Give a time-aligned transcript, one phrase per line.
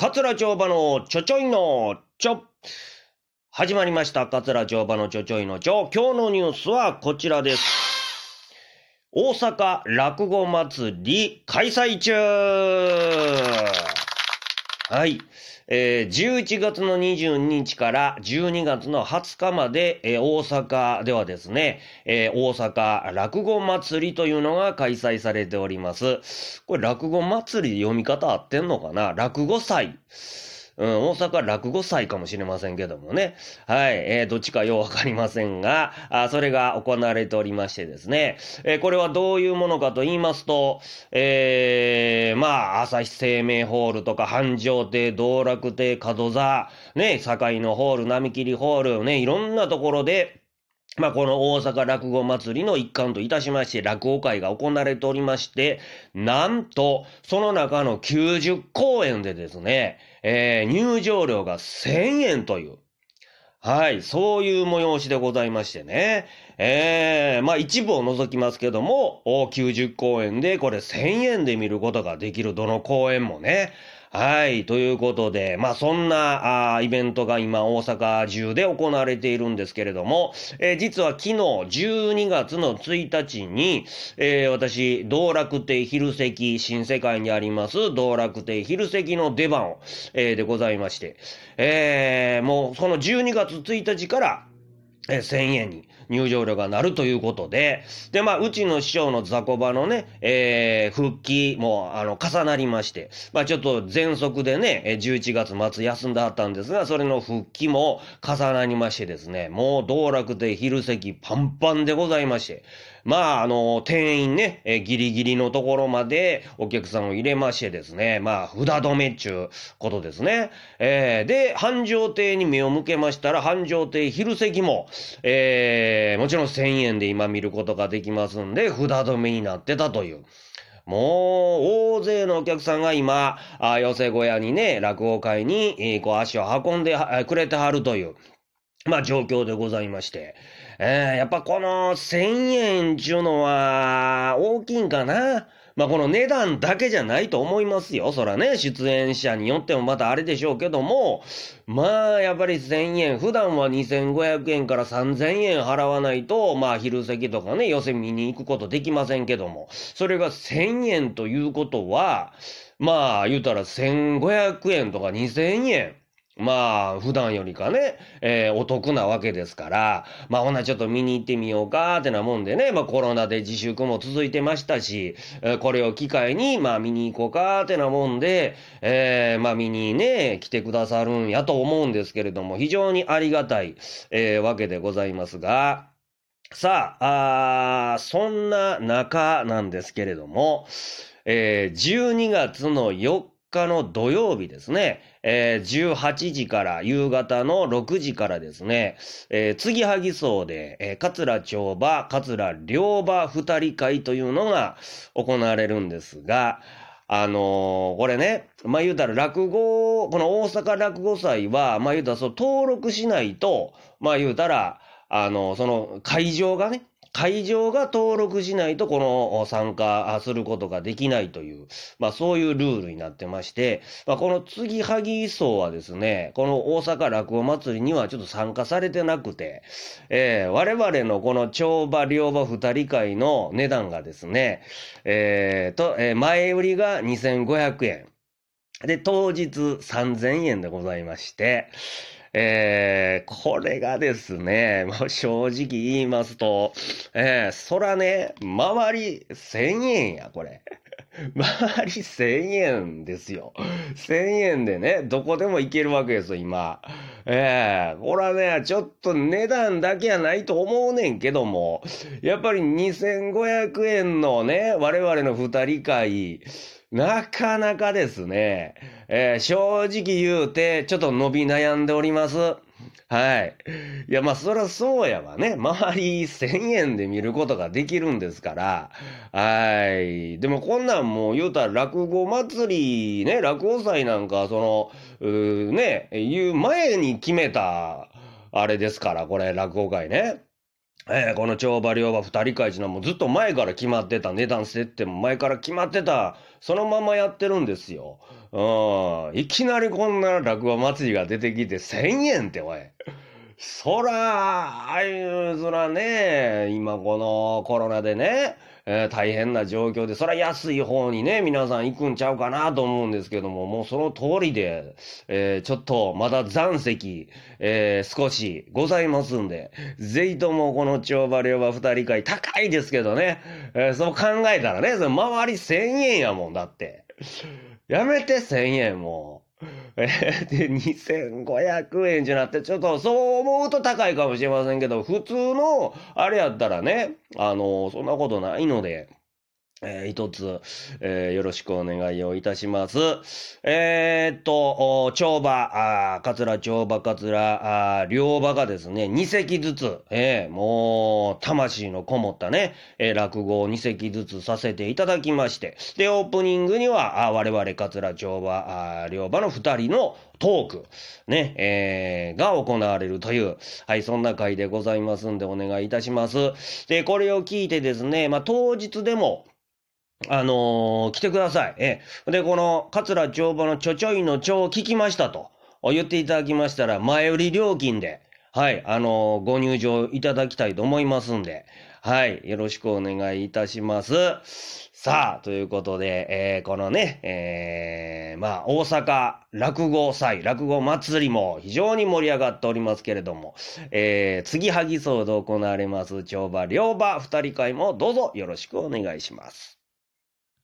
[0.00, 2.44] 桂町場のちょちょいのちょ。
[3.50, 4.28] 始まりました。
[4.28, 5.90] 桂町場のちょちょいのちょ。
[5.92, 7.64] 今日のニュースはこちらです。
[9.10, 12.12] 大阪落語祭り開催中
[14.90, 15.20] はい。
[15.66, 26.62] えー、11月の22日から12月の20日まで、えー、大阪ではですね、えー、大阪落語祭りというのが開催されております。
[26.64, 29.12] これ落語祭り読み方合ってんのかな？
[29.12, 29.98] 落語祭。
[30.78, 33.34] うん、大阪落語祭かもしれませんけどもね。
[33.66, 50.42] はい、えー、どっちかようわかりませんが、あそれが行われておりましてですね、えー、これはどういうものかと言いますと、えー、まあ、朝日生命ホールとか、繁盛亭、道楽亭、門座、ね、堺のホール、並木ホール、ね、いろんなところで、
[50.98, 55.80] まあ、この大阪落語祭りの一環といたしまして、落語会が行われておりまして、
[56.14, 62.78] なんと、その中の90公演でですね、えー、入場料が1000円という、
[63.60, 66.26] はい、そういう催しでございましてね。
[66.58, 73.72] えー、まあ一部を除きますけども、90公演でこれ1000円で見ることができるどの公演もね。
[74.10, 74.64] はい。
[74.64, 83.84] ということで、まあそんなあイベントが今大阪中で行われているんですけれども、えー、実は昨日12月の1日に、
[84.16, 89.78] えー、私、道楽亭昼席、新世界にあります道楽亭昼席の出番を、
[90.14, 91.16] えー、でございまして、
[91.58, 94.47] えー、もうその12月1日から、
[95.08, 112.64] え、1000円に入場料がなるということで、で、まあ、うちの師匠の雑魚場のね、えー、復帰も、あの、重なりまして、まあ、ちょっと全速でね、11月末休んであったんですが、それの復帰も重なりましてですね、もう道楽で昼席パンパンでございまして、
[113.04, 120.50] まあ、あの、店員ね、えー、ギリギリのところまでお客さんを入れましてですね、まあ、札止めっちゅうことですね。
[120.78, 124.88] えー、で、繁盛亭に目を向けましたら、繁盛亭昼席も、
[125.22, 130.24] えー、もちろん1000円で今見ることができますんで、札止めになってたという。
[130.86, 136.96] もう、大勢のお客さんが今、あ寄せ小屋にね、落語会に、えー、こう足を運んで
[137.26, 138.14] くれてはるという、
[138.86, 140.34] まあ状況でございまして。
[140.78, 145.48] えー、やっぱこの1000円っちゅうのは大きいんかな？
[145.78, 148.10] まあこの値段だけじゃないと思いますよ。
[148.10, 151.22] そらね、出演者によってもまたあれでしょうけども、
[151.68, 162.32] まあやっぱり1000円、普段は2500円から3000円払わないと、まあ昼席とかね、寄せ見に行くことできませんけども、それが1000円ということは、
[162.80, 165.94] まあ言うたら1500円とか2000円。
[166.38, 183.74] まあ、普段よりかね、えー、お得なわけですから、まあ、ほなちょっと見に行ってみようかってなもんでね、まあ、コロナで自粛も続いてましたし、えー、これを機会に、まあ、見に行こうかってなもんで、えー、まあ、見にね、来てくださるんやと思うんですけれども、非常にありがたい、
[184.10, 185.90] えー、わけでございますが、
[186.52, 190.66] さあ、あそんな中なんですけれども、
[191.24, 198.96] えー、12月の4日、日の土曜日ですね、えー、18時から夕方の6時からですね、
[199.30, 204.76] えー、継ぎはぎ荘で、えー、桂町場、桂両場二人会というのが
[205.14, 206.60] 行われるんですが、
[207.06, 216.82] あのー、これね、まあ、言うたら落語、この大阪落語祭は、まあ、言うたらそう登録しないと、まあ、言うたら、あのその会場がね、
[217.12, 221.66] 会場が登録しないとこの参加することができないという、
[221.98, 229.62] まあそういうルールになってまして、まあこの継ぎはぎ層はですね、この大阪落語祭りにはちょっと参加されてなくて、
[230.08, 234.62] えー、我々のこの帳場両場二人会の値段がですね、
[235.04, 238.08] えー、と、えー、前売りが2500円。
[238.86, 241.68] で、当日3000円でございまして、
[242.40, 246.72] えー、これがですね、もう正直言いますと、
[247.12, 250.62] えー、そらね、周り1000円や、これ。
[251.34, 253.54] 周り1000円ですよ。
[253.96, 256.80] 1000円でね、どこでも行けるわけですよ、今。
[257.26, 261.82] ええー、これはね、ちょっと値段だけやないと思うねんけども、
[262.22, 266.40] やっぱり2500円のね、我々の二人会、
[266.90, 268.74] なかなかですね、
[269.08, 272.38] えー、正直言うて、ちょっと伸び悩んでおります。
[273.10, 273.56] はい。
[274.08, 275.54] いや、まあ、そりゃそうやわね。
[275.54, 278.90] 周り1000円で見ることができるんですから。
[279.32, 280.38] はい。
[280.40, 284.90] でも、こんなんもう言うたら落語祭り、ね、落語祭なんか、その、
[285.20, 288.08] うね、言う前に決めた、
[288.50, 290.47] あれですから、これ、落語会ね。
[291.10, 298.18] えー、この帳場両場二人会っていうのはもうずっと前から決まってた、値段設定も前から決まってた、そのままやってるんですよ。
[298.52, 299.38] うん。
[299.38, 302.80] いきなりこんな落語祭りが出てきて1000円って、おい。
[303.56, 308.56] そら、ああいう、そらね、今このコロナでね、
[308.90, 314.96] えー、大変な状況で、そら安い方にね、皆さん行くんちゃうかなと思うんですけども、もうその通りで、
[315.28, 323.42] えー、ちょっとまだ残席、えー、少しございますんで、ぜひともこの帳場両場二人会高いですけどね、
[323.74, 327.04] えそう考えたらね、その周り千円やもんだって。
[327.88, 329.47] やめて千円もう。
[329.96, 330.06] え
[330.50, 339.08] で、2500円じゃなくて、ちょっとそう思うと高いかもしれませんけど、普通の、あれやったらね、あの、そんなことないので、
[339.80, 340.60] えー、一つ、
[341.00, 342.98] えー、よろしくお願いをいたします。
[343.62, 360.86] えー、っと、帳場、あ桂帳場桂、あ両場がですね、2席ずつ、えー、もう、魂のこもったね、えー、落語を2席ずつさせていただきまして、で、オープニングには、あ我々桂帳場、あ両場の2人のトーク、
[361.28, 366.52] ね、えー、が行われるという、はい、そんな回でございますんでお願いいたします。
[366.88, 369.44] で、これを聞いてですね、まあ、当日でも、
[370.26, 371.74] あのー、来てください。
[371.78, 375.50] えで、この、桂帳場のちょちょいの帳を聞きましたと
[375.82, 378.20] 言っていただきましたら、前売り料金で、
[378.52, 381.66] はい、あのー、ご入場いただきたいと思いますんで、
[382.02, 384.12] はい、よろしくお願いいたします。
[384.92, 393.54] さあ、ということで、えー、このね、えー、まあ、大阪落語祭、落語祭りも非常に盛り上がっておりますけれども、
[393.92, 399.77] えー、次はぎそうで行われます、帳場、両場、二人会もどうぞよろしくお願いします。